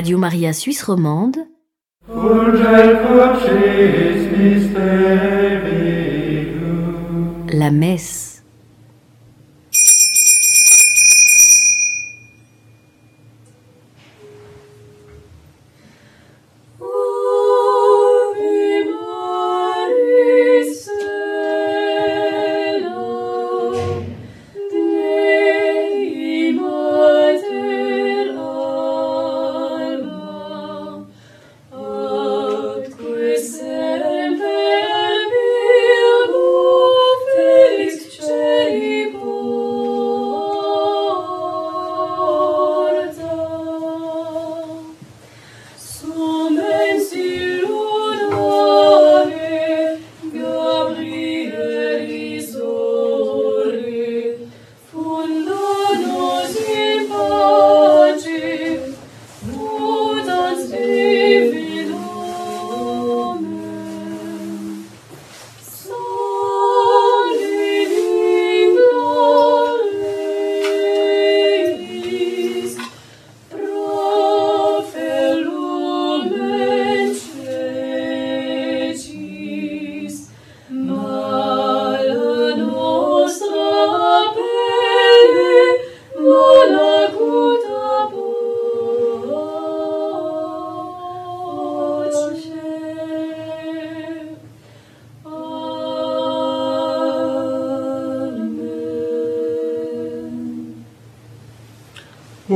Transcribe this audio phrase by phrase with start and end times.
[0.00, 1.46] Radio Maria Suisse Romande.
[7.52, 8.19] La messe.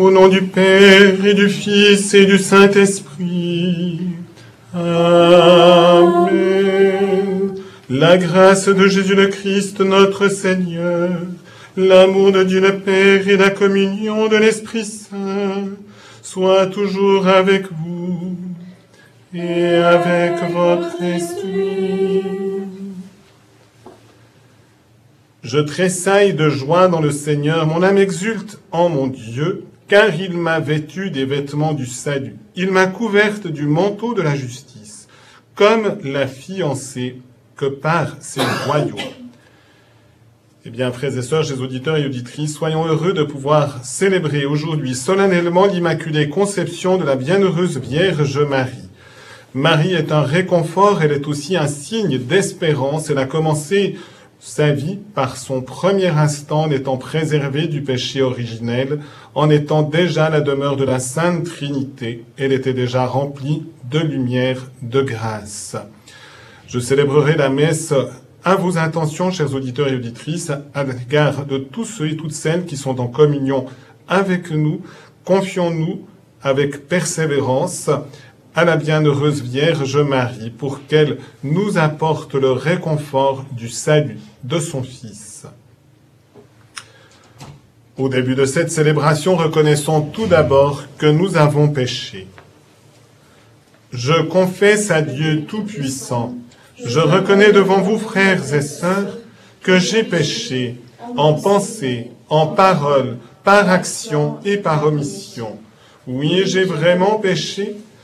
[0.05, 4.01] Au nom du Père et du Fils et du Saint-Esprit.
[4.75, 6.35] Amen.
[7.89, 11.09] La grâce de Jésus le Christ, notre Seigneur,
[11.79, 15.71] l'amour de Dieu le Père et la communion de l'Esprit Saint
[16.21, 18.37] soient toujours avec vous
[19.33, 22.25] et avec votre esprit.
[25.43, 30.37] Je tressaille de joie dans le Seigneur, mon âme exulte en mon Dieu, car il
[30.37, 32.37] m'a vêtu des vêtements du salut.
[32.57, 35.09] Il m'a couverte du manteau de la justice,
[35.55, 37.21] comme la fiancée
[37.57, 38.99] que par ses royaumes.
[40.67, 44.95] Eh bien, frères et sœurs, chers auditeurs et auditrices, soyons heureux de pouvoir célébrer aujourd'hui
[44.95, 48.89] solennellement l'Immaculée Conception de la Bienheureuse Vierge Marie.
[49.53, 53.11] Marie est un réconfort, elle est aussi un signe d'espérance.
[53.11, 53.99] Elle a commencé
[54.45, 59.01] sa vie par son premier instant en étant préservée du péché originel,
[59.35, 62.27] en étant déjà la demeure de la Sainte Trinité.
[62.37, 65.77] Elle était déjà remplie de lumière, de grâce.
[66.69, 67.95] Je célébrerai la messe
[68.45, 72.67] à vos intentions, chers auditeurs et auditrices, à l'égard de tous ceux et toutes celles
[72.67, 73.65] qui sont en communion
[74.09, 74.83] avec nous.
[75.25, 76.07] Confions-nous
[76.43, 77.89] avec persévérance
[78.57, 84.85] à la bienheureuse Vierge Marie pour qu'elle nous apporte le réconfort du salut de son
[84.85, 85.47] Fils.
[87.99, 92.29] Au début de cette célébration, reconnaissons tout d'abord que nous avons péché.
[93.93, 96.35] Je confesse à Dieu Tout-Puissant,
[96.85, 99.19] je reconnais devant vous, frères et sœurs,
[99.63, 100.77] que j'ai péché
[101.17, 105.59] en pensée, en parole, par action et par omission.
[106.07, 107.77] Oui, j'ai vraiment péché.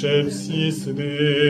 [0.00, 1.49] шепси сны.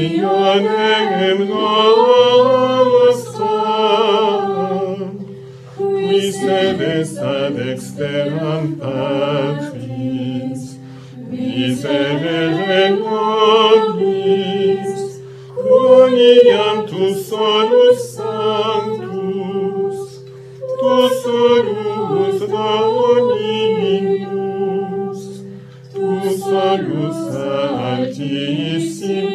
[0.00, 1.80] ian egem nostrum,
[5.76, 10.62] qui sed est ad exteram patris,
[11.30, 14.92] vis ene nobis,
[15.56, 19.98] cum tu solus sanctus,
[20.80, 24.00] tu solus dominus,
[25.92, 26.06] tu
[26.44, 27.20] solus
[27.90, 29.29] altissimus,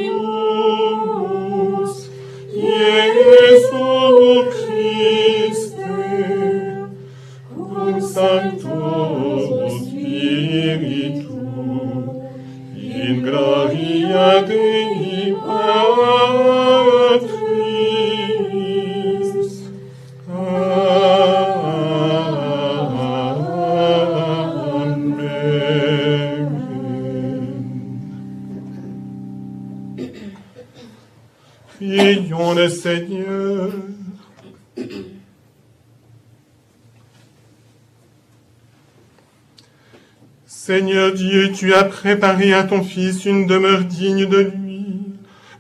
[40.68, 44.84] Seigneur Dieu, tu as préparé à ton Fils une demeure digne de lui,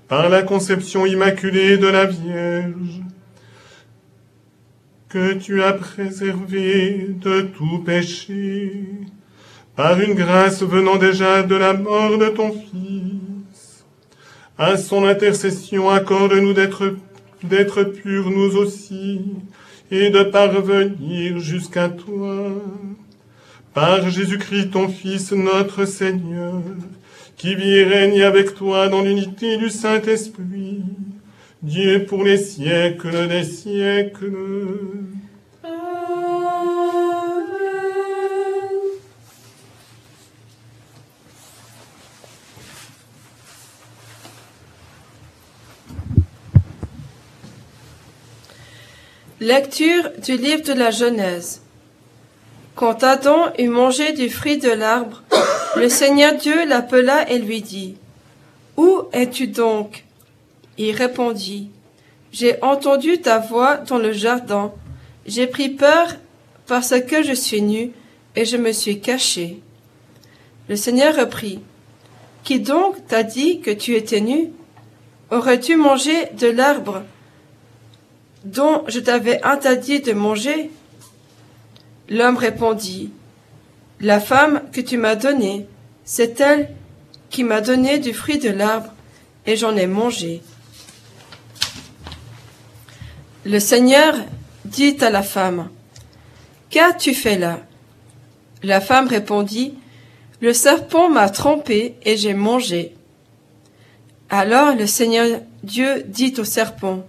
[0.07, 3.03] par la conception immaculée de la Vierge,
[5.07, 8.71] que tu as préservé de tout péché,
[9.75, 13.85] par une grâce venant déjà de la mort de ton Fils.
[14.57, 16.95] À son intercession, accorde-nous d'être
[17.43, 19.21] d'être purs nous aussi,
[19.91, 22.53] et de parvenir jusqu'à toi
[23.75, 26.61] par Jésus-Christ ton Fils, notre Seigneur,
[27.35, 30.81] qui vit et règne avec toi dans l'unité du Saint-Esprit,
[31.61, 34.31] Dieu pour les siècles des siècles.
[49.41, 51.64] Lecture du livre de la Genèse.
[52.75, 55.23] Quand Adam eut mangé du fruit de l'arbre,
[55.77, 57.95] le Seigneur Dieu l'appela et lui dit,
[58.75, 60.03] Où es-tu donc?
[60.77, 61.69] Il répondit,
[62.33, 64.73] J'ai entendu ta voix dans le jardin,
[65.25, 66.15] j'ai pris peur
[66.67, 67.91] parce que je suis nu
[68.35, 69.61] et je me suis caché.
[70.67, 71.61] Le Seigneur reprit,
[72.43, 74.51] Qui donc t'a dit que tu étais nu?
[75.31, 77.03] Aurais-tu mangé de l'arbre
[78.43, 80.69] dont je t'avais interdit de manger?
[82.09, 83.11] L'homme répondit,
[83.99, 85.67] La femme que tu m'as donnée,
[86.03, 86.69] c'est elle
[87.29, 88.91] qui m'a donné du fruit de l'arbre,
[89.45, 90.41] et j'en ai mangé.
[93.43, 94.15] Le Seigneur
[94.65, 95.69] dit à la femme,
[96.69, 97.59] Qu'as-tu fait là?
[98.63, 99.75] La femme répondit,
[100.41, 102.95] Le serpent m'a trompé et j'ai mangé.
[104.29, 107.05] Alors le Seigneur Dieu dit au serpent,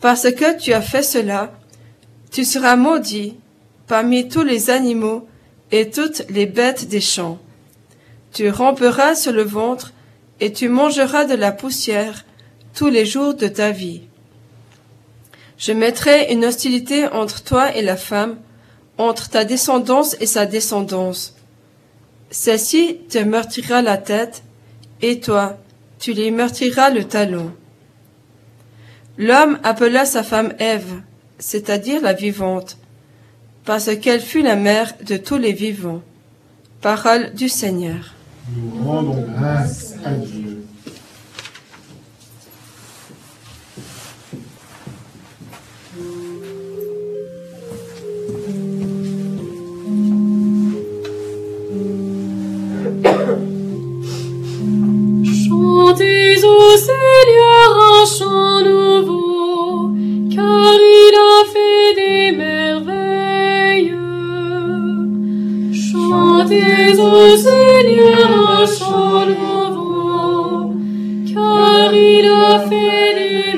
[0.00, 1.52] Parce que tu as fait cela,
[2.30, 3.36] tu seras maudit
[3.86, 5.26] parmi tous les animaux
[5.70, 7.38] et toutes les bêtes des champs.
[8.32, 9.92] Tu ramperas sur le ventre
[10.40, 12.24] et tu mangeras de la poussière
[12.74, 14.02] tous les jours de ta vie.
[15.56, 18.36] Je mettrai une hostilité entre toi et la femme,
[18.98, 21.34] entre ta descendance et sa descendance.
[22.30, 24.42] Celle-ci te meurtrira la tête,
[25.02, 25.56] et toi,
[26.00, 27.52] tu lui meurtriras le talon.
[29.16, 31.02] L'homme appela sa femme Ève,
[31.38, 32.76] c'est-à-dire la vivante,
[33.64, 36.02] parce qu'elle fut la mère de tous les vivants.
[36.80, 38.14] Parole du Seigneur.
[38.54, 40.66] Nous rendons grâce à Dieu.
[55.24, 59.94] Chantez au Seigneur un chant nouveau,
[60.34, 63.03] car il a fait des merveilles.
[66.24, 70.74] Chantez au Seigneur un chant nouveau,
[71.34, 73.53] car il a fait des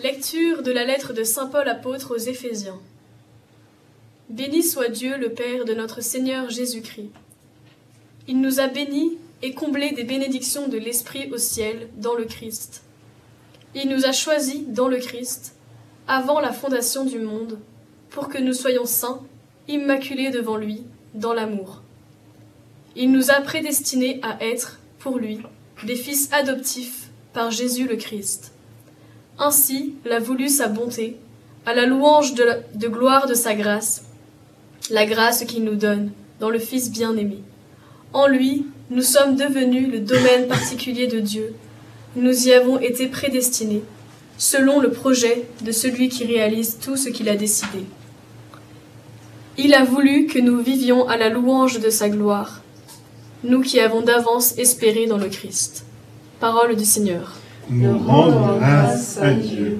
[0.00, 2.78] Lecture de la lettre de Saint Paul apôtre aux Éphésiens.
[4.28, 7.10] Béni soit Dieu le Père de notre Seigneur Jésus-Christ.
[8.28, 12.84] Il nous a bénis et comblés des bénédictions de l'Esprit au ciel dans le Christ.
[13.74, 15.56] Il nous a choisis dans le Christ,
[16.06, 17.58] avant la fondation du monde,
[18.10, 19.26] pour que nous soyons saints,
[19.66, 21.82] immaculés devant lui, dans l'amour.
[22.94, 25.40] Il nous a prédestinés à être, pour lui,
[25.82, 28.52] des fils adoptifs par Jésus le Christ.
[29.40, 31.16] Ainsi l'a voulu sa bonté,
[31.64, 34.02] à la louange de, gloire de sa grâce,
[34.90, 37.38] la grâce qu'il nous donne dans le Fils bien-aimé.
[38.12, 41.54] En lui, nous sommes devenus le domaine particulier de Dieu.
[42.16, 43.84] Nous y avons été prédestinés,
[44.38, 47.84] selon le projet de celui qui réalise tout ce qu'il a décidé.
[49.56, 52.62] Il a voulu que nous vivions à la louange de sa gloire,
[53.44, 55.84] nous qui avons d'avance espéré dans le Christ.
[56.40, 57.36] Parole du Seigneur.
[57.70, 59.78] Nous rendons grâce à Dieu.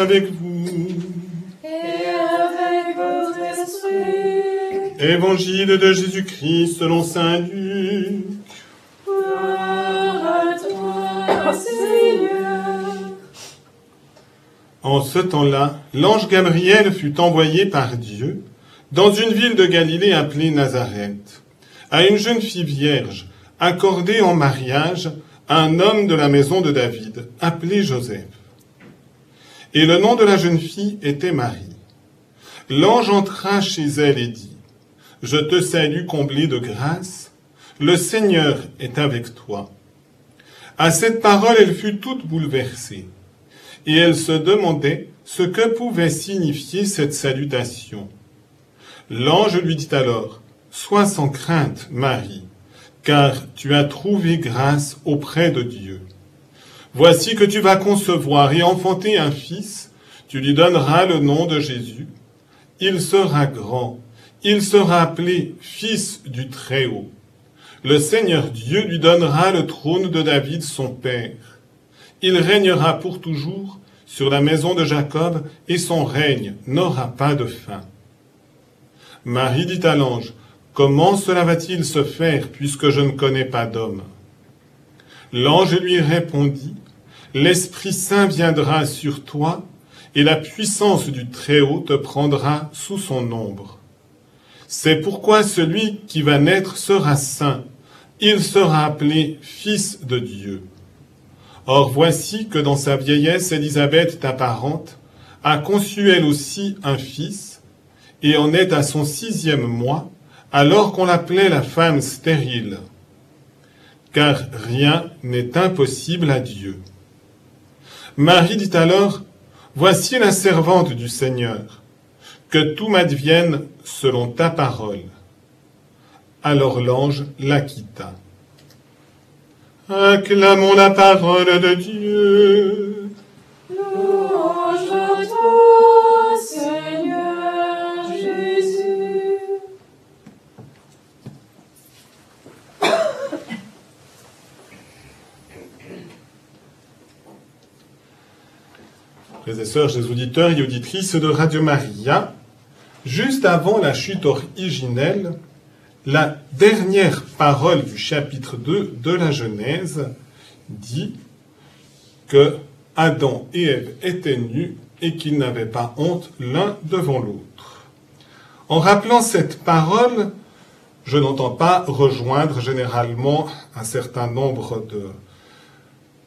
[0.00, 0.66] Avec vous.
[1.62, 8.24] Et avec votre esprit, Évangile de Jésus-Christ selon Saint Luc.
[9.04, 13.10] gloire à toi, Seigneur.
[14.82, 18.42] En ce temps-là, l'ange Gabriel fut envoyé par Dieu
[18.92, 21.42] dans une ville de Galilée appelée Nazareth,
[21.90, 23.28] à une jeune fille vierge,
[23.58, 25.10] accordé en mariage
[25.48, 28.39] à un homme de la maison de David, appelé Joseph.
[29.72, 31.76] Et le nom de la jeune fille était Marie.
[32.68, 34.56] L'ange entra chez elle et dit,
[35.22, 37.30] Je te salue comblée de grâce,
[37.78, 39.70] le Seigneur est avec toi.
[40.76, 43.06] À cette parole, elle fut toute bouleversée,
[43.86, 48.08] et elle se demandait ce que pouvait signifier cette salutation.
[49.08, 52.44] L'ange lui dit alors, Sois sans crainte, Marie,
[53.04, 56.00] car tu as trouvé grâce auprès de Dieu.
[56.94, 59.92] Voici que tu vas concevoir et enfanter un fils,
[60.28, 62.08] tu lui donneras le nom de Jésus.
[62.80, 64.00] Il sera grand,
[64.42, 67.10] il sera appelé Fils du Très-Haut.
[67.84, 71.60] Le Seigneur Dieu lui donnera le trône de David son père.
[72.22, 77.46] Il régnera pour toujours sur la maison de Jacob, et son règne n'aura pas de
[77.46, 77.82] fin.
[79.24, 80.34] Marie dit à l'ange,
[80.74, 84.02] Comment cela va-t-il se faire puisque je ne connais pas d'homme?
[85.32, 86.74] L'ange lui répondit,
[87.32, 89.64] L'Esprit Saint viendra sur toi,
[90.16, 93.78] et la puissance du Très-Haut te prendra sous son ombre.
[94.66, 97.62] C'est pourquoi celui qui va naître sera saint,
[98.20, 100.62] il sera appelé Fils de Dieu.
[101.66, 104.98] Or voici que dans sa vieillesse, Élisabeth, ta parente,
[105.44, 107.62] a conçu elle aussi un fils,
[108.22, 110.10] et en est à son sixième mois,
[110.50, 112.78] alors qu'on l'appelait la femme stérile.
[114.12, 116.80] Car rien n'est impossible à Dieu.
[118.16, 119.22] Marie dit alors,
[119.76, 121.80] Voici la servante du Seigneur,
[122.48, 125.04] que tout m'advienne selon ta parole.
[126.42, 128.12] Alors l'ange la quitta.
[129.88, 132.89] Acclamons la parole de Dieu.
[149.50, 152.34] Frères et sœurs, les auditeurs et auditrices de Radio Maria,
[153.04, 155.32] juste avant la chute originelle,
[156.06, 160.06] la dernière parole du chapitre 2 de la Genèse
[160.68, 161.14] dit
[162.28, 162.58] que
[162.94, 167.86] Adam et Ève étaient nus et qu'ils n'avaient pas honte l'un devant l'autre.
[168.68, 170.30] En rappelant cette parole,
[171.04, 175.08] je n'entends pas rejoindre généralement un certain nombre de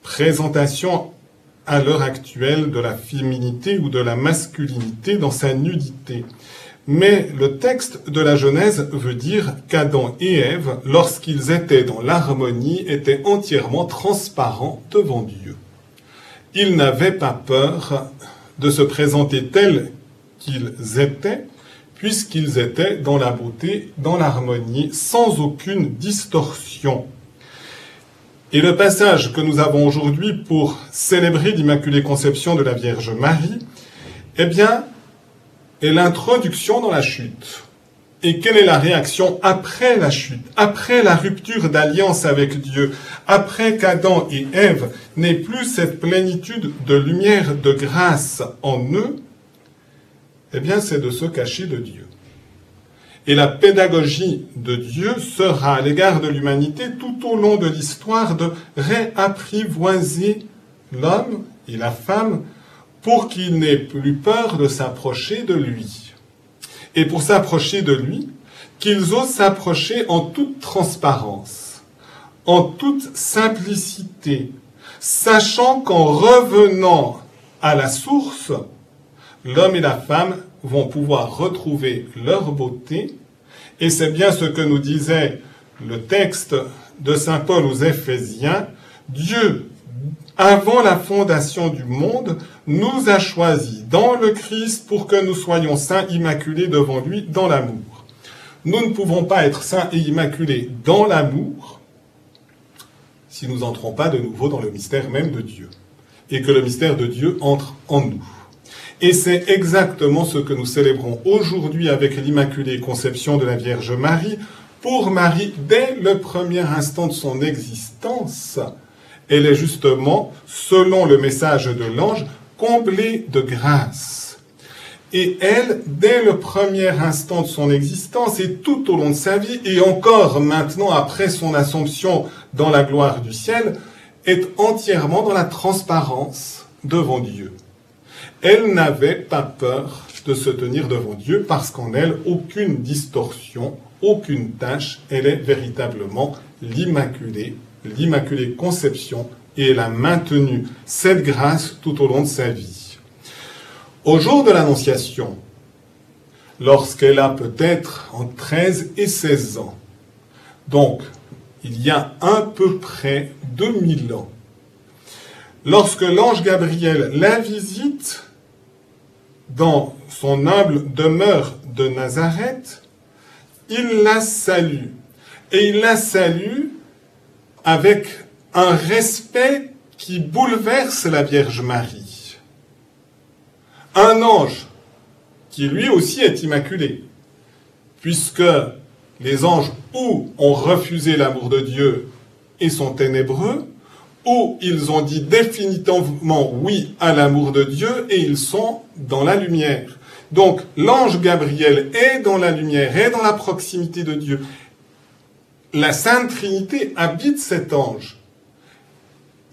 [0.01, 1.12] présentations
[1.65, 6.25] à l'heure actuelle de la féminité ou de la masculinité dans sa nudité.
[6.85, 12.83] Mais le texte de la Genèse veut dire qu'Adam et Ève, lorsqu'ils étaient dans l'harmonie,
[12.87, 15.55] étaient entièrement transparents devant Dieu.
[16.53, 18.11] Ils n'avaient pas peur
[18.59, 19.91] de se présenter tels
[20.39, 21.45] qu'ils étaient,
[21.95, 27.07] puisqu'ils étaient dans la beauté, dans l'harmonie, sans aucune distorsion.
[28.55, 33.57] Et le passage que nous avons aujourd'hui pour célébrer l'Immaculée Conception de la Vierge Marie,
[34.37, 34.83] eh bien,
[35.81, 37.63] est l'introduction dans la chute.
[38.21, 42.91] Et quelle est la réaction après la chute, après la rupture d'alliance avec Dieu,
[43.25, 49.15] après qu'Adam et Ève n'aient plus cette plénitude de lumière, de grâce en eux?
[50.53, 52.02] Eh bien, c'est de se cacher de Dieu.
[53.25, 58.35] Et la pédagogie de Dieu sera à l'égard de l'humanité tout au long de l'histoire
[58.35, 60.45] de réapprivoiser
[60.91, 62.43] l'homme et la femme
[63.01, 66.13] pour qu'il n'ait plus peur de s'approcher de lui.
[66.95, 68.29] Et pour s'approcher de lui,
[68.79, 71.81] qu'ils osent s'approcher en toute transparence,
[72.45, 74.51] en toute simplicité,
[74.99, 77.21] sachant qu'en revenant
[77.61, 78.51] à la source,
[79.45, 83.15] l'homme et la femme vont pouvoir retrouver leur beauté,
[83.79, 85.41] et c'est bien ce que nous disait
[85.85, 86.55] le texte
[86.99, 88.67] de Saint Paul aux Éphésiens,
[89.09, 89.69] Dieu,
[90.37, 95.75] avant la fondation du monde, nous a choisis dans le Christ pour que nous soyons
[95.75, 98.05] saints, immaculés devant lui dans l'amour.
[98.65, 101.81] Nous ne pouvons pas être saints et immaculés dans l'amour
[103.29, 105.69] si nous n'entrons pas de nouveau dans le mystère même de Dieu
[106.29, 108.23] et que le mystère de Dieu entre en nous.
[109.01, 114.37] Et c'est exactement ce que nous célébrons aujourd'hui avec l'Immaculée Conception de la Vierge Marie.
[114.81, 118.59] Pour Marie, dès le premier instant de son existence,
[119.29, 122.25] elle est justement, selon le message de l'ange,
[122.57, 124.37] comblée de grâce.
[125.11, 129.37] Et elle, dès le premier instant de son existence et tout au long de sa
[129.37, 133.79] vie, et encore maintenant après son assomption dans la gloire du ciel,
[134.25, 137.53] est entièrement dans la transparence devant Dieu.
[138.45, 144.51] Elle n'avait pas peur de se tenir devant Dieu parce qu'en elle, aucune distorsion, aucune
[144.51, 152.07] tâche, elle est véritablement l'Immaculée, l'Immaculée Conception, et elle a maintenu cette grâce tout au
[152.09, 152.97] long de sa vie.
[154.03, 155.37] Au jour de l'Annonciation,
[156.59, 159.77] lorsqu'elle a peut-être entre 13 et 16 ans,
[160.67, 161.01] donc
[161.63, 164.29] il y a à peu près 2000 ans,
[165.63, 168.22] lorsque l'ange Gabriel la visite
[169.55, 172.83] dans son humble demeure de Nazareth,
[173.69, 174.87] il la salue.
[175.51, 176.69] Et il la salue
[177.63, 178.07] avec
[178.53, 182.37] un respect qui bouleverse la Vierge Marie.
[183.95, 184.67] Un ange
[185.49, 187.03] qui lui aussi est immaculé,
[188.01, 188.41] puisque
[189.19, 192.09] les anges ou ont refusé l'amour de Dieu
[192.59, 193.67] et sont ténébreux,
[194.25, 199.35] ou ils ont dit définitivement oui à l'amour de Dieu et ils sont dans la
[199.35, 199.99] lumière.
[200.31, 204.39] Donc l'ange Gabriel est dans la lumière, est dans la proximité de Dieu.
[205.73, 208.17] La Sainte Trinité habite cet ange.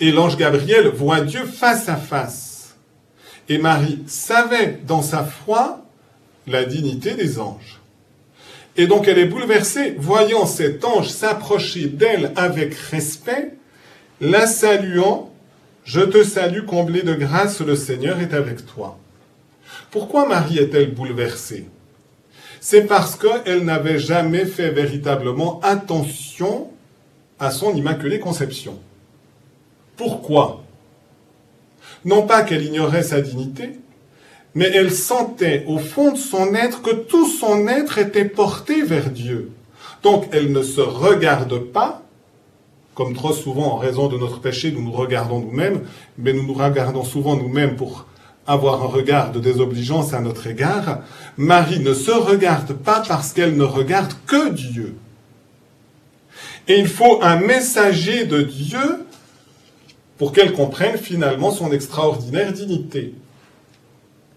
[0.00, 2.76] Et l'ange Gabriel voit Dieu face à face.
[3.48, 5.85] Et Marie savait dans sa foi
[6.46, 7.80] la dignité des anges.
[8.76, 13.54] Et donc elle est bouleversée, voyant cet ange s'approcher d'elle avec respect,
[14.20, 15.30] la saluant,
[15.85, 18.98] Je te salue comblée de grâce, le Seigneur est avec toi.
[19.90, 21.66] Pourquoi Marie est-elle bouleversée?
[22.61, 26.68] C'est parce qu'elle n'avait jamais fait véritablement attention
[27.38, 28.78] à son immaculée conception.
[29.96, 30.62] Pourquoi?
[32.04, 33.72] Non pas qu'elle ignorait sa dignité,
[34.54, 39.11] mais elle sentait au fond de son être que tout son être était porté vers
[39.11, 39.50] Dieu.
[40.02, 42.02] Donc elle ne se regarde pas,
[43.00, 45.86] comme trop souvent en raison de notre péché, nous nous regardons nous-mêmes,
[46.18, 48.04] mais nous nous regardons souvent nous-mêmes pour
[48.46, 50.98] avoir un regard de désobligeance à notre égard.
[51.38, 54.96] Marie ne se regarde pas parce qu'elle ne regarde que Dieu.
[56.68, 59.06] Et il faut un messager de Dieu
[60.18, 63.14] pour qu'elle comprenne finalement son extraordinaire dignité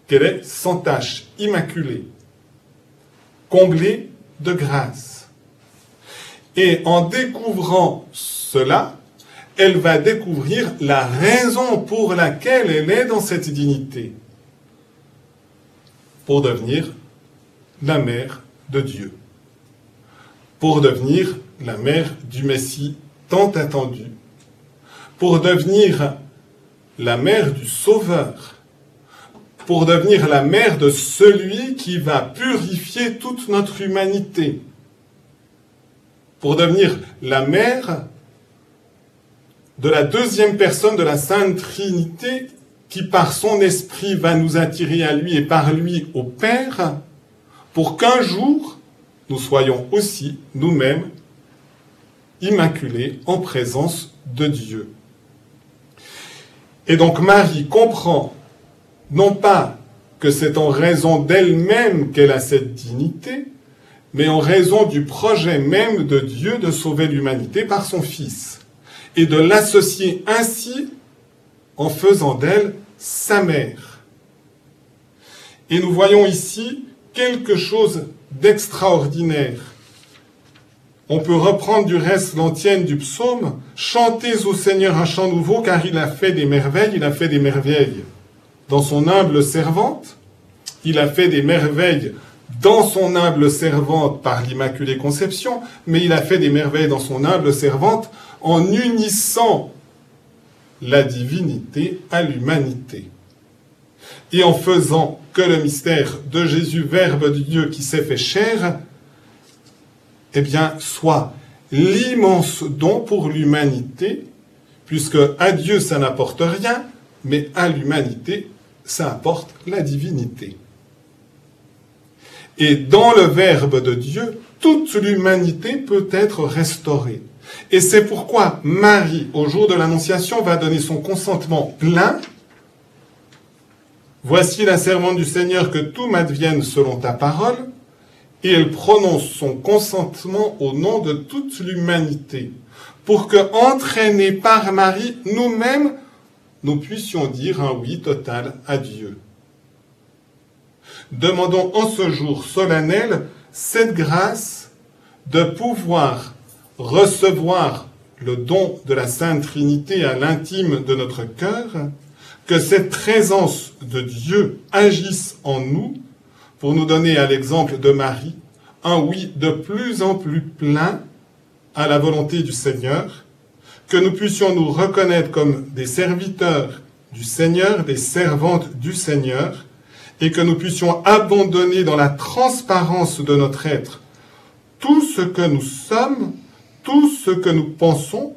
[0.08, 2.06] qu'elle est sans tache, immaculée,
[3.49, 5.28] comblée de grâce.
[6.56, 8.08] Et en découvrant
[8.54, 9.00] cela,
[9.58, 14.13] elle va découvrir la raison pour laquelle elle est dans cette dignité,
[16.28, 16.92] pour devenir
[17.82, 19.12] la mère de Dieu,
[20.60, 21.36] pour devenir
[21.66, 22.96] la mère du Messie
[23.28, 24.06] tant attendu,
[25.18, 26.13] pour devenir
[27.00, 28.54] la mère du Sauveur,
[29.66, 34.62] pour devenir la mère de celui qui va purifier toute notre humanité,
[36.39, 38.06] pour devenir la mère
[39.84, 42.48] de la deuxième personne de la Sainte Trinité
[42.88, 47.00] qui par son esprit va nous attirer à lui et par lui au Père,
[47.74, 48.80] pour qu'un jour
[49.30, 51.10] nous soyons aussi nous-mêmes
[52.39, 54.89] immaculés en présence de Dieu.
[56.88, 58.34] Et donc Marie comprend
[59.12, 59.78] non pas
[60.19, 63.48] que c'est en raison d'elle-même qu'elle a cette dignité,
[64.13, 68.62] mais en raison du projet même de Dieu de sauver l'humanité par son Fils,
[69.15, 70.89] et de l'associer ainsi
[71.78, 73.99] en faisant d'elle sa mère.
[75.69, 79.60] Et nous voyons ici quelque chose d'extraordinaire.
[81.10, 85.86] On peut reprendre du reste l'antienne du psaume, Chantez au Seigneur un chant nouveau car
[85.86, 88.04] il a fait des merveilles, il a fait des merveilles
[88.69, 90.17] dans son humble servante,
[90.86, 92.13] il a fait des merveilles
[92.62, 97.26] dans son humble servante par l'Immaculée Conception, mais il a fait des merveilles dans son
[97.26, 98.10] humble servante
[98.42, 99.72] en unissant
[100.82, 103.10] la divinité à l'humanité.
[104.32, 108.80] Et en faisant que le mystère de Jésus, Verbe de Dieu qui s'est fait chair,
[110.36, 110.44] eh
[110.80, 111.34] soit
[111.72, 114.26] l'immense don pour l'humanité,
[114.86, 116.84] puisque à Dieu ça n'apporte rien,
[117.24, 118.50] mais à l'humanité
[118.84, 120.58] ça apporte la divinité.
[122.58, 127.22] Et dans le Verbe de Dieu, toute l'humanité peut être restaurée.
[127.72, 132.20] Et c'est pourquoi Marie, au jour de l'Annonciation, va donner son consentement plein.
[134.24, 137.58] Voici la servante du Seigneur, que tout m'advienne selon ta parole.
[138.44, 142.52] Et elle prononce son consentement au nom de toute l'humanité,
[143.06, 145.94] pour que, entraînés par Marie, nous-mêmes,
[146.63, 149.18] nous puissions dire un oui total à Dieu.
[151.12, 154.72] Demandons en ce jour solennel cette grâce
[155.32, 156.34] de pouvoir
[156.78, 157.88] recevoir
[158.20, 161.68] le don de la Sainte Trinité à l'intime de notre cœur,
[162.48, 165.96] que cette présence de Dieu agisse en nous
[166.60, 168.36] pour nous donner à l'exemple de Marie
[168.84, 171.02] un oui de plus en plus plein
[171.76, 173.26] à la volonté du Seigneur,
[173.88, 176.82] que nous puissions nous reconnaître comme des serviteurs
[177.13, 179.66] du Seigneur, des servantes du Seigneur,
[180.23, 183.99] et que nous puissions abandonner dans la transparence de notre être
[184.79, 186.31] tout ce que nous sommes,
[186.81, 188.33] tout ce que nous pensons,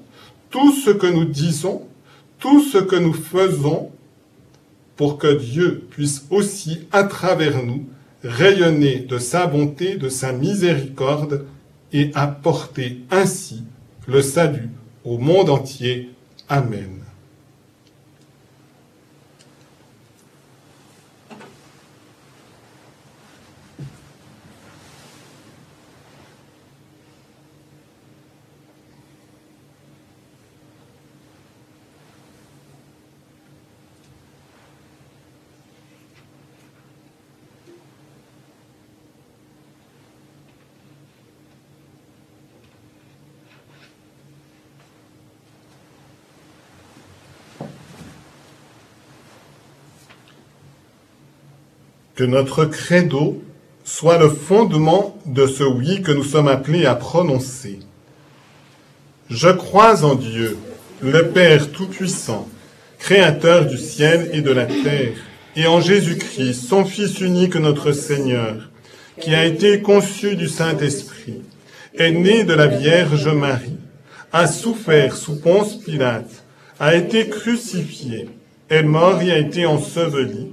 [0.50, 1.86] tout ce que nous disons,
[2.40, 3.92] tout ce que nous faisons,
[4.96, 7.86] pour que Dieu puisse aussi, à travers nous,
[8.24, 11.46] rayonner de sa bonté, de sa miséricorde,
[11.92, 13.62] et apporter ainsi
[14.08, 14.70] le salut
[15.04, 16.10] au monde entier.
[16.48, 17.05] Amen.
[52.16, 53.42] Que notre credo
[53.84, 57.78] soit le fondement de ce oui que nous sommes appelés à prononcer.
[59.28, 60.56] Je crois en Dieu,
[61.02, 62.48] le Père Tout-Puissant,
[62.98, 65.12] Créateur du ciel et de la terre,
[65.56, 68.70] et en Jésus-Christ, son Fils unique, notre Seigneur,
[69.20, 71.42] qui a été conçu du Saint-Esprit,
[71.98, 73.76] est né de la Vierge Marie,
[74.32, 76.44] a souffert sous Ponce Pilate,
[76.80, 78.30] a été crucifié,
[78.70, 80.52] est mort et a été enseveli,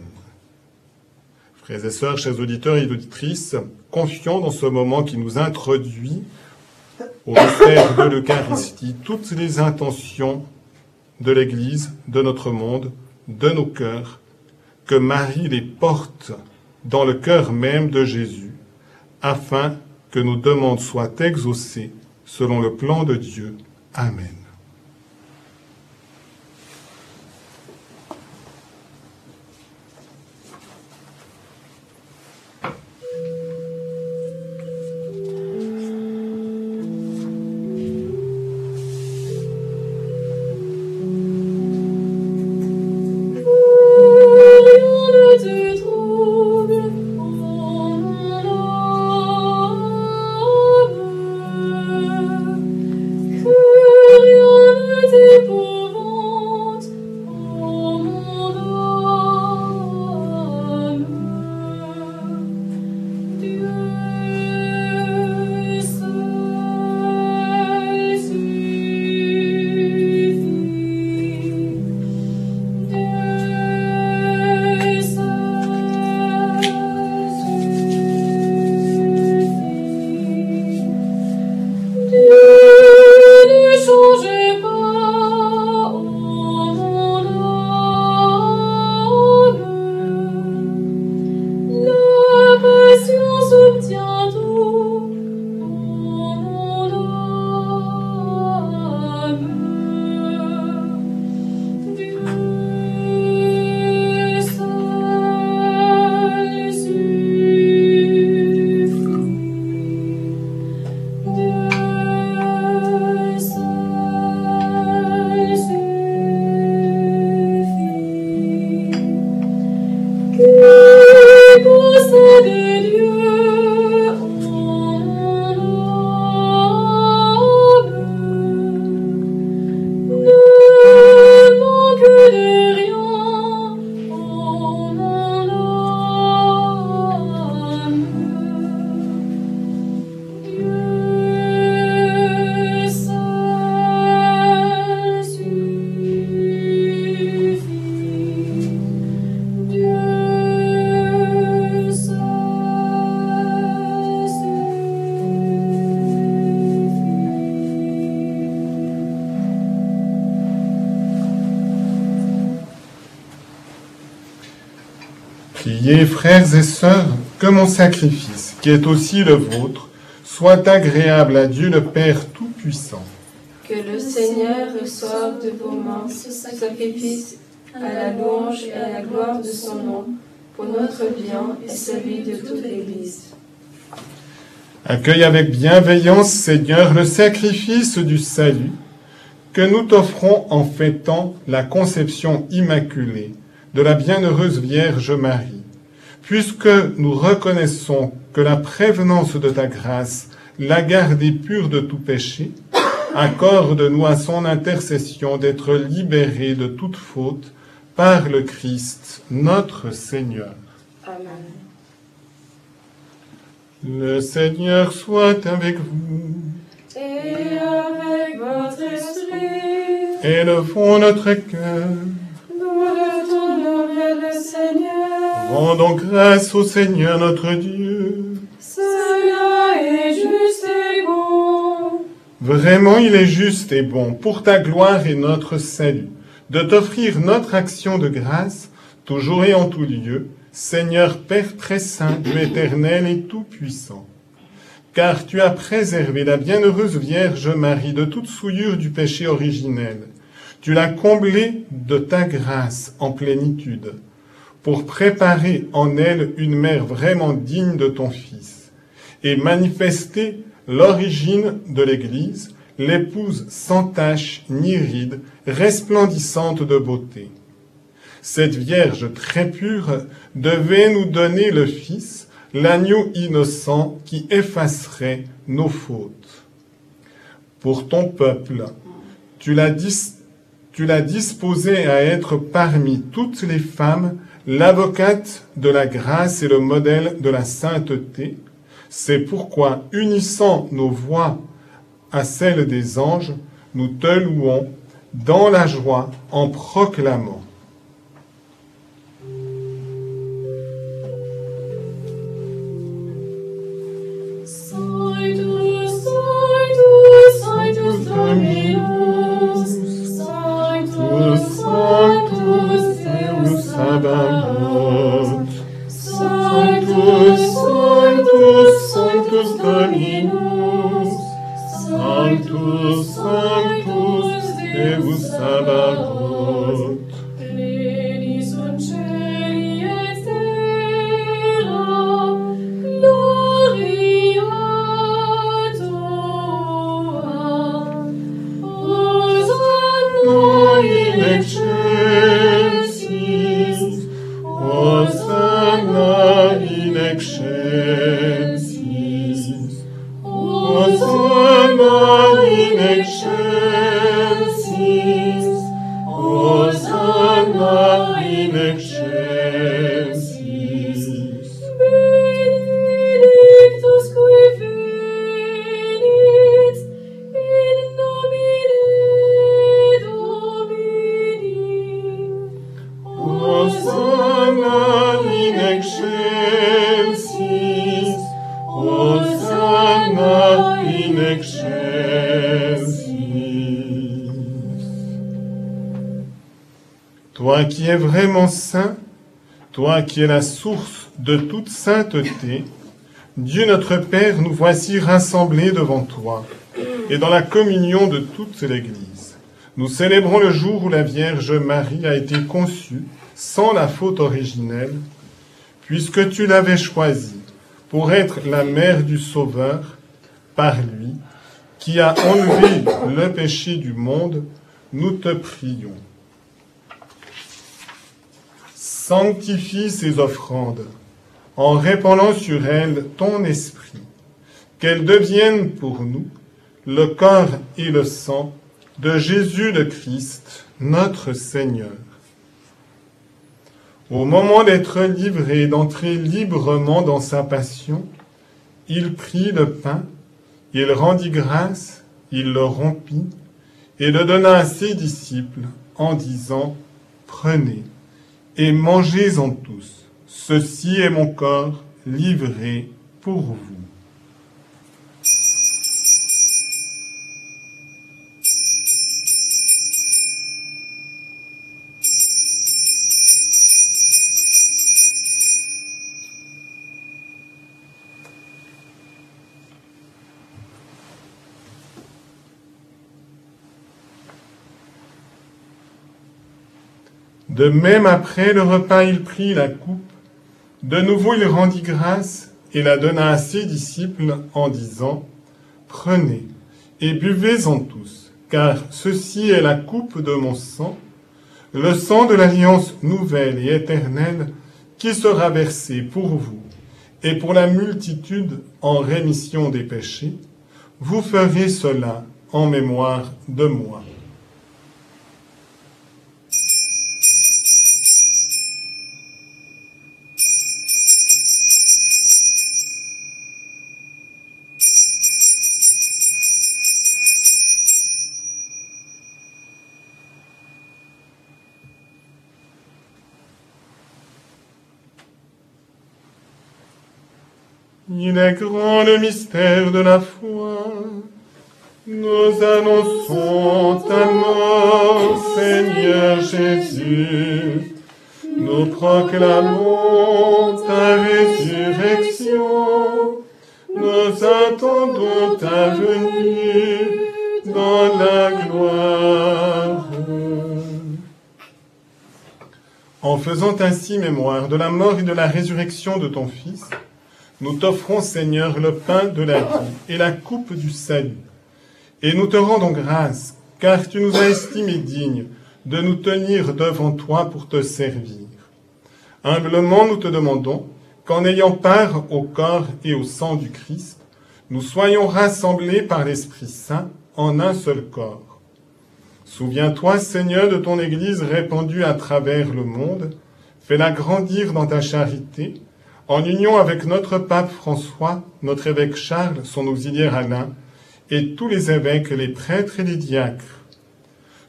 [1.63, 3.55] Frères et sœurs, chers auditeurs et auditrices,
[3.91, 6.23] confions dans ce moment qui nous introduit
[7.27, 10.43] au mystère de l'Eucharistie toutes les intentions
[11.19, 12.91] de l'Église, de notre monde,
[13.27, 14.19] de nos cœurs,
[14.87, 16.31] que Marie les porte
[16.83, 18.53] dans le cœur même de Jésus,
[19.21, 19.77] afin
[20.09, 21.91] que nos demandes soient exaucées
[22.25, 23.55] selon le plan de Dieu.
[23.93, 24.40] Amen.
[166.61, 167.07] Et sœurs,
[167.39, 169.89] que mon sacrifice, qui est aussi le vôtre,
[170.23, 173.03] soit agréable à Dieu le Père Tout-Puissant Tout-Puissant.
[173.67, 177.37] Que le Seigneur reçoive de vos mains ce sacrifice
[177.73, 180.05] à la louange et à la gloire de son nom,
[180.55, 183.31] pour notre bien et celui de toute l'Église.
[184.85, 188.71] Accueille avec bienveillance, Seigneur, le sacrifice du salut
[189.53, 193.33] que nous t'offrons en fêtant la conception immaculée
[193.73, 195.63] de la bienheureuse Vierge Marie,
[196.21, 200.29] puisque nous reconnaissons que la prévenance de ta grâce
[200.59, 202.51] l'a gardée pure de tout péché,
[203.15, 207.51] accorde-nous à son intercession d'être libérés de toute faute
[207.95, 210.55] par le Christ, notre Seigneur.
[211.05, 211.27] Amen.
[213.83, 216.35] Le Seigneur soit avec vous.
[216.95, 221.87] Et avec votre esprit, Élevons notre cœur.
[222.59, 225.00] nous le tournons vers le Seigneur.
[225.51, 228.35] Rendons grâce au Seigneur notre Dieu.
[228.57, 232.05] Cela est juste et bon.
[232.39, 236.07] Vraiment, il est juste et bon, pour ta gloire et notre salut,
[236.49, 238.69] de t'offrir notre action de grâce,
[239.03, 244.07] toujours et en tout lieu, Seigneur Père très saint, Dieu éternel et tout-puissant.
[244.93, 250.07] Car tu as préservé la bienheureuse Vierge Marie de toute souillure du péché originel.
[250.61, 253.95] Tu l'as comblée de ta grâce en plénitude,
[254.63, 258.71] pour préparer en elle une mère vraiment digne de ton Fils,
[259.23, 267.29] et manifester l'origine de l'Église, l'épouse sans tache ni ride, resplendissante de beauté.
[268.21, 276.43] Cette Vierge très pure devait nous donner le Fils, l'agneau innocent qui effacerait nos fautes.
[277.59, 278.65] Pour ton peuple,
[279.39, 286.59] tu l'as disposé à être parmi toutes les femmes l'avocate de la grâce et le
[286.59, 288.37] modèle de la sainteté.
[288.89, 291.37] C'est pourquoi, unissant nos voix
[292.11, 293.33] à celles des anges,
[293.73, 294.67] nous te louons
[295.13, 297.41] dans la joie en proclamant.
[387.33, 388.97] Toi qui es vraiment saint,
[389.71, 392.65] toi qui es la source de toute sainteté,
[393.37, 396.45] Dieu notre Père, nous voici rassemblés devant toi
[397.09, 399.37] et dans la communion de toute l'Église.
[399.77, 404.95] Nous célébrons le jour où la Vierge Marie a été conçue sans la faute originelle,
[405.85, 407.39] puisque tu l'avais choisie
[407.87, 409.97] pour être la mère du Sauveur
[410.57, 411.15] par lui,
[411.79, 412.83] qui a enlevé
[413.15, 414.43] le péché du monde,
[414.91, 415.95] nous te prions.
[419.11, 420.85] Sanctifie ces offrandes
[421.57, 423.99] en répandant sur elles ton esprit,
[424.79, 426.27] qu'elles deviennent pour nous
[426.85, 428.55] le corps et le sang
[428.99, 431.91] de Jésus le Christ, notre Seigneur.
[434.09, 438.05] Au moment d'être livré, d'entrer librement dans sa passion,
[438.87, 440.03] il prit le pain,
[440.73, 443.27] il rendit grâce, il le rompit
[443.99, 446.77] et le donna à ses disciples en disant,
[447.27, 447.83] Prenez
[448.61, 450.05] et mangez-en tous.
[450.27, 453.70] Ceci est mon corps livré pour vous.
[477.55, 479.99] De même après le repas, il prit la coupe.
[480.83, 485.27] De nouveau, il rendit grâce et la donna à ses disciples en disant,
[485.89, 486.47] Prenez
[487.01, 490.97] et buvez-en tous, car ceci est la coupe de mon sang,
[491.73, 494.53] le sang de l'alliance nouvelle et éternelle
[494.97, 496.61] qui sera versé pour vous
[497.21, 500.37] et pour la multitude en rémission des péchés.
[501.01, 502.23] Vous ferez cela
[502.53, 504.03] en mémoire de moi.
[528.23, 530.93] Il est grand le mystère de la foi.
[532.05, 537.95] Nous annonçons ta mort, Seigneur Jésus.
[538.55, 542.67] Nous proclamons ta résurrection.
[543.95, 547.21] Nous attendons ta venue
[547.65, 550.05] dans la gloire.
[553.23, 556.85] En faisant ainsi mémoire de la mort et de la résurrection de ton Fils,
[557.61, 561.37] nous t'offrons, Seigneur, le pain de la vie et la coupe du salut.
[562.23, 565.45] Et nous te rendons grâce, car tu nous as estimés dignes
[565.85, 568.47] de nous tenir devant toi pour te servir.
[569.43, 570.87] Humblement, nous te demandons
[571.25, 574.19] qu'en ayant part au corps et au sang du Christ,
[574.71, 578.59] nous soyons rassemblés par l'Esprit Saint en un seul corps.
[579.45, 583.31] Souviens-toi, Seigneur, de ton Église répandue à travers le monde,
[583.81, 585.75] fais-la grandir dans ta charité,
[586.31, 590.69] en union avec notre pape François, notre évêque Charles, son auxiliaire Alain,
[591.29, 593.81] et tous les évêques, les prêtres et les diacres.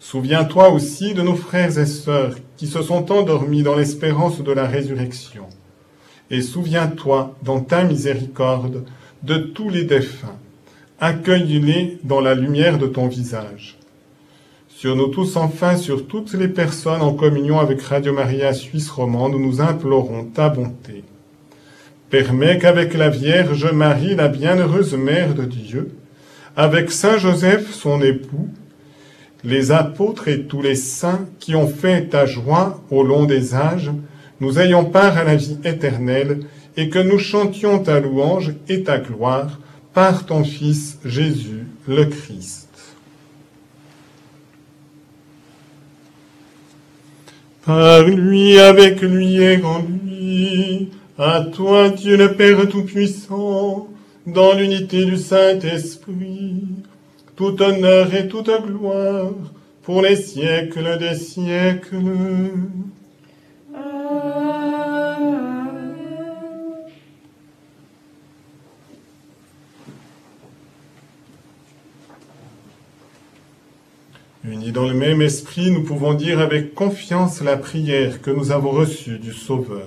[0.00, 4.66] Souviens-toi aussi de nos frères et sœurs qui se sont endormis dans l'espérance de la
[4.66, 5.44] résurrection.
[6.30, 8.84] Et souviens-toi, dans ta miséricorde,
[9.22, 10.38] de tous les défunts.
[10.98, 13.78] Accueille-les dans la lumière de ton visage.
[14.68, 19.34] Sur nous tous, enfin, sur toutes les personnes en communion avec Radio Maria Suisse romande,
[19.34, 21.04] nous implorons ta bonté.
[22.12, 25.92] Permets qu'avec la Vierge Marie, la bienheureuse Mère de Dieu,
[26.58, 28.50] avec Saint Joseph, son époux,
[29.44, 33.90] les apôtres et tous les saints qui ont fait ta joie au long des âges,
[34.40, 36.40] nous ayons part à la vie éternelle
[36.76, 39.58] et que nous chantions ta louange et ta gloire
[39.94, 42.68] par ton Fils Jésus le Christ.
[47.64, 53.88] Par lui, avec lui et en lui, à toi Dieu le Père Tout-Puissant,
[54.26, 56.64] dans l'unité du Saint-Esprit,
[57.36, 59.32] tout honneur et toute gloire
[59.82, 61.96] pour les siècles des siècles.
[74.44, 78.70] Unis dans le même esprit, nous pouvons dire avec confiance la prière que nous avons
[78.70, 79.86] reçue du Sauveur.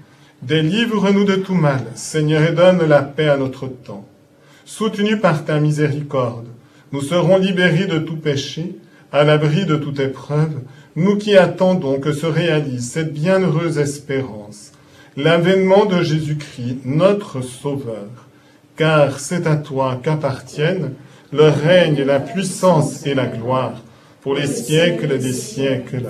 [0.41, 4.07] Délivre-nous de tout mal, Seigneur, et donne la paix à notre temps.
[4.65, 6.47] Soutenus par ta miséricorde,
[6.91, 8.75] nous serons libérés de tout péché,
[9.11, 10.61] à l'abri de toute épreuve,
[10.95, 14.71] nous qui attendons que se réalise cette bienheureuse espérance,
[15.15, 18.09] l'avènement de Jésus-Christ, notre Sauveur.
[18.77, 20.93] Car c'est à toi qu'appartiennent
[21.31, 23.81] le règne, la puissance et la gloire
[24.21, 26.09] pour les siècles des siècles.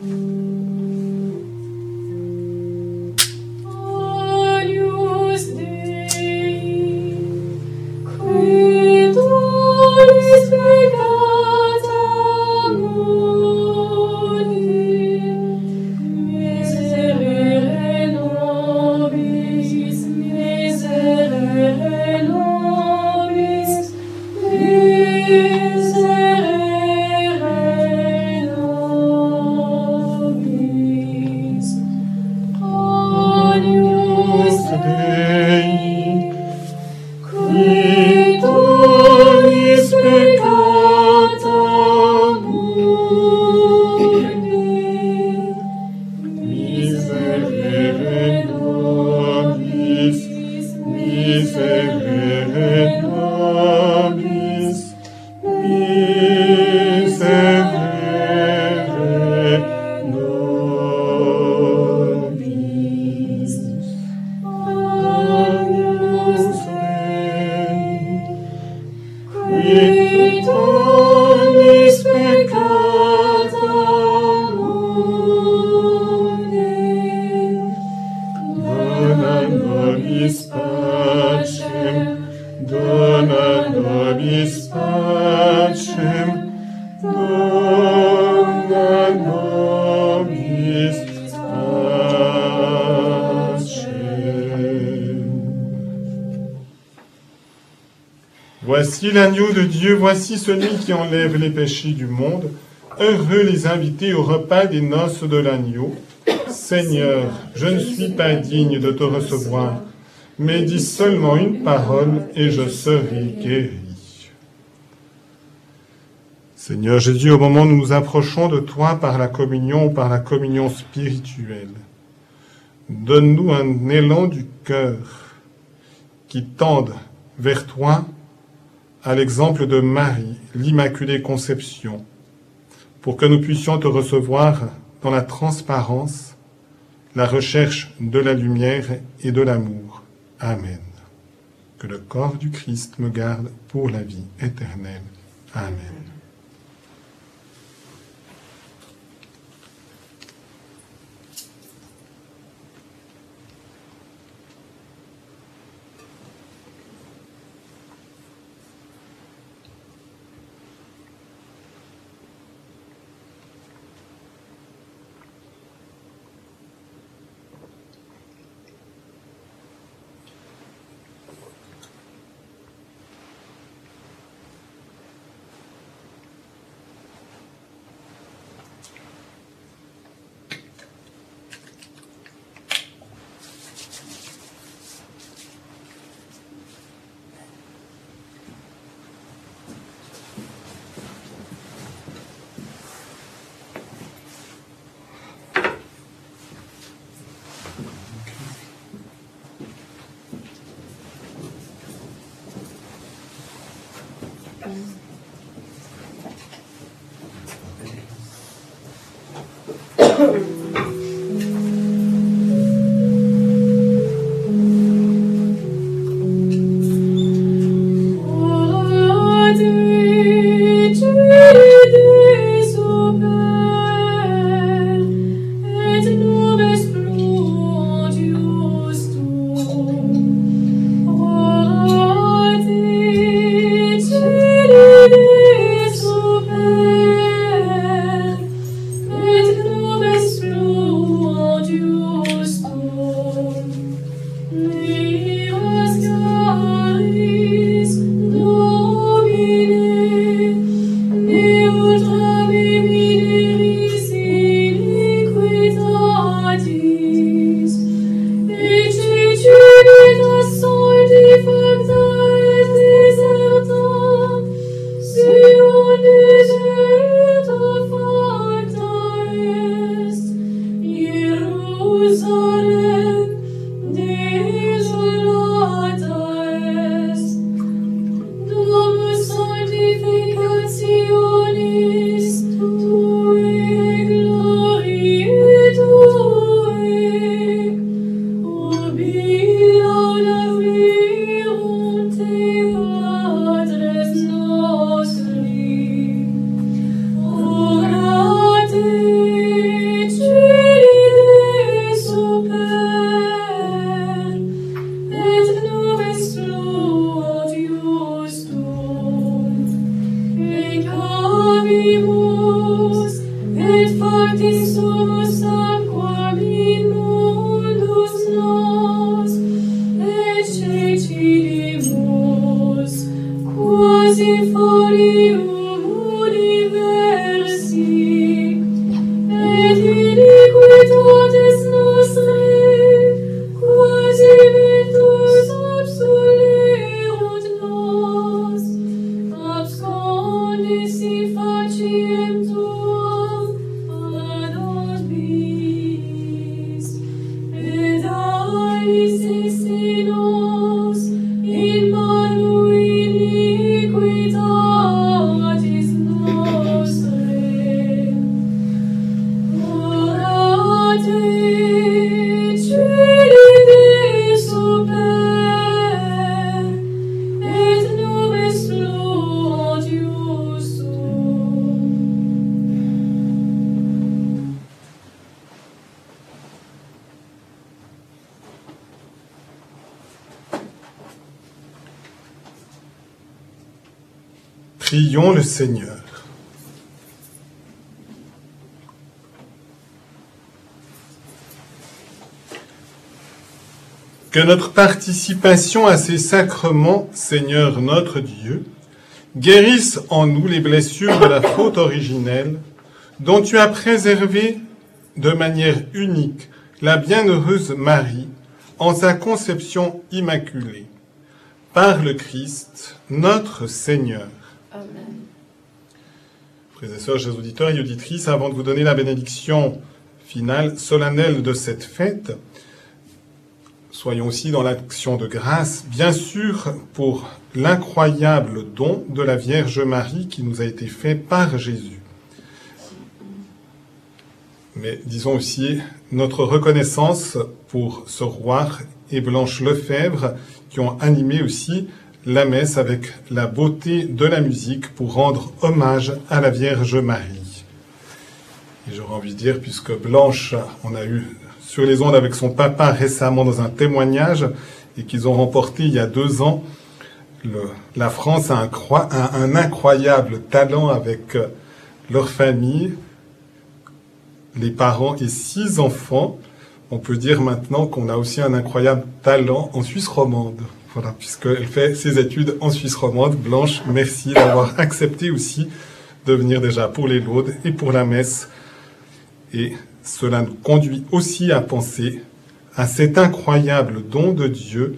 [0.00, 0.47] Mm-hmm.
[99.12, 102.50] L'agneau de Dieu, voici celui qui enlève les péchés du monde.
[103.00, 105.94] Heureux les invités au repas des noces de l'agneau.
[106.48, 109.80] Seigneur, je ne suis pas digne de te recevoir,
[110.38, 114.30] mais dis seulement une parole et je serai guéri.
[116.56, 120.10] Seigneur Jésus, au moment où nous nous approchons de toi par la communion ou par
[120.10, 121.74] la communion spirituelle,
[122.90, 124.98] donne-nous un élan du cœur
[126.28, 126.92] qui tende
[127.38, 128.04] vers toi
[129.08, 132.04] à l'exemple de Marie, l'Immaculée Conception,
[133.00, 134.68] pour que nous puissions te recevoir
[135.02, 136.36] dans la transparence,
[137.16, 138.84] la recherche de la lumière
[139.22, 140.02] et de l'amour.
[140.40, 140.80] Amen.
[141.78, 145.00] Que le corps du Christ me garde pour la vie éternelle.
[145.54, 146.07] Amen.
[385.48, 385.96] Seigneur.
[394.30, 398.64] Que notre participation à ces sacrements, Seigneur notre Dieu,
[399.36, 402.58] guérisse en nous les blessures de la faute originelle,
[403.20, 404.58] dont tu as préservé
[405.16, 406.50] de manière unique
[406.82, 408.28] la bienheureuse Marie
[408.78, 410.86] en sa conception immaculée.
[411.72, 414.28] Par le Christ, notre Seigneur.
[414.72, 415.17] Amen.
[416.78, 419.82] Frères et chers auditeurs et auditrices, avant de vous donner la bénédiction
[420.24, 422.38] finale, solennelle de cette fête,
[423.90, 430.28] soyons aussi dans l'action de grâce, bien sûr, pour l'incroyable don de la Vierge Marie
[430.28, 432.00] qui nous a été fait par Jésus.
[434.76, 435.80] Mais disons aussi
[436.12, 438.68] notre reconnaissance pour ce roi
[439.10, 440.36] et Blanche Lefebvre
[440.70, 441.88] qui ont animé aussi
[442.26, 447.64] la messe avec la beauté de la musique pour rendre hommage à la Vierge Marie.
[448.88, 450.54] Et j'aurais envie de dire, puisque Blanche,
[450.84, 451.24] on a eu
[451.60, 454.48] sur les ondes avec son papa récemment dans un témoignage,
[454.96, 456.64] et qu'ils ont remporté il y a deux ans,
[457.96, 458.68] la France a
[459.32, 461.48] un, incroyable talent avec euh,
[462.10, 462.94] leur famille,
[464.56, 466.38] les parents et six enfants.
[466.90, 470.60] On peut dire maintenant qu'on a aussi un incroyable talent en Suisse romande.
[470.94, 473.36] Voilà, puisqu'elle fait ses études en Suisse romande.
[473.36, 475.68] Blanche, merci d'avoir accepté aussi
[476.24, 478.48] de venir déjà pour les laudes et pour la messe.
[479.52, 482.22] Et cela nous conduit aussi à penser
[482.74, 484.96] à cet incroyable don de Dieu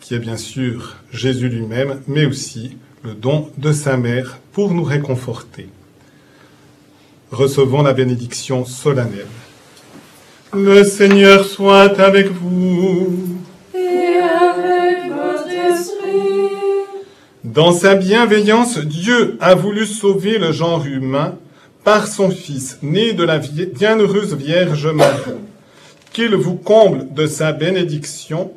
[0.00, 4.84] qui est bien sûr Jésus lui-même, mais aussi le don de sa mère pour nous
[4.84, 5.68] réconforter.
[7.30, 9.26] Recevons la bénédiction solennelle.
[10.52, 13.29] Le Seigneur soit avec vous.
[17.52, 21.36] Dans sa bienveillance, Dieu a voulu sauver le genre humain
[21.82, 25.32] par son Fils, né de la bienheureuse Vierge Marie.
[26.12, 28.52] Qu'il vous comble de sa bénédiction.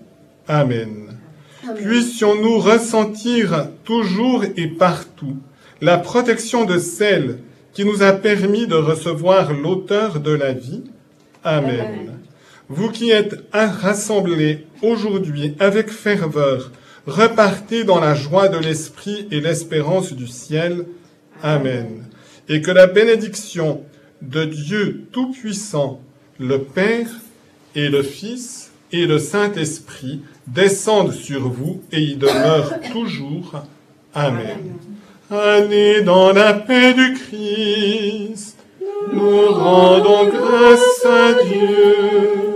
[0.47, 1.17] Amen.
[1.63, 1.83] Amen.
[1.83, 5.37] Puissions-nous ressentir toujours et partout
[5.81, 7.39] la protection de celle
[7.73, 10.83] qui nous a permis de recevoir l'auteur de la vie.
[11.43, 11.79] Amen.
[11.79, 12.19] Amen.
[12.69, 16.69] Vous qui êtes rassemblés aujourd'hui avec ferveur,
[17.05, 20.85] repartez dans la joie de l'Esprit et l'espérance du ciel.
[21.41, 22.05] Amen.
[22.49, 23.83] Et que la bénédiction
[24.21, 26.01] de Dieu Tout-Puissant,
[26.39, 27.09] le Père
[27.75, 33.63] et le Fils et le Saint-Esprit descendent sur vous et y demeurent toujours.
[34.13, 34.77] Amen.
[35.31, 38.57] Allez dans la paix du Christ.
[39.11, 42.52] Nous rendons grâce à Dieu.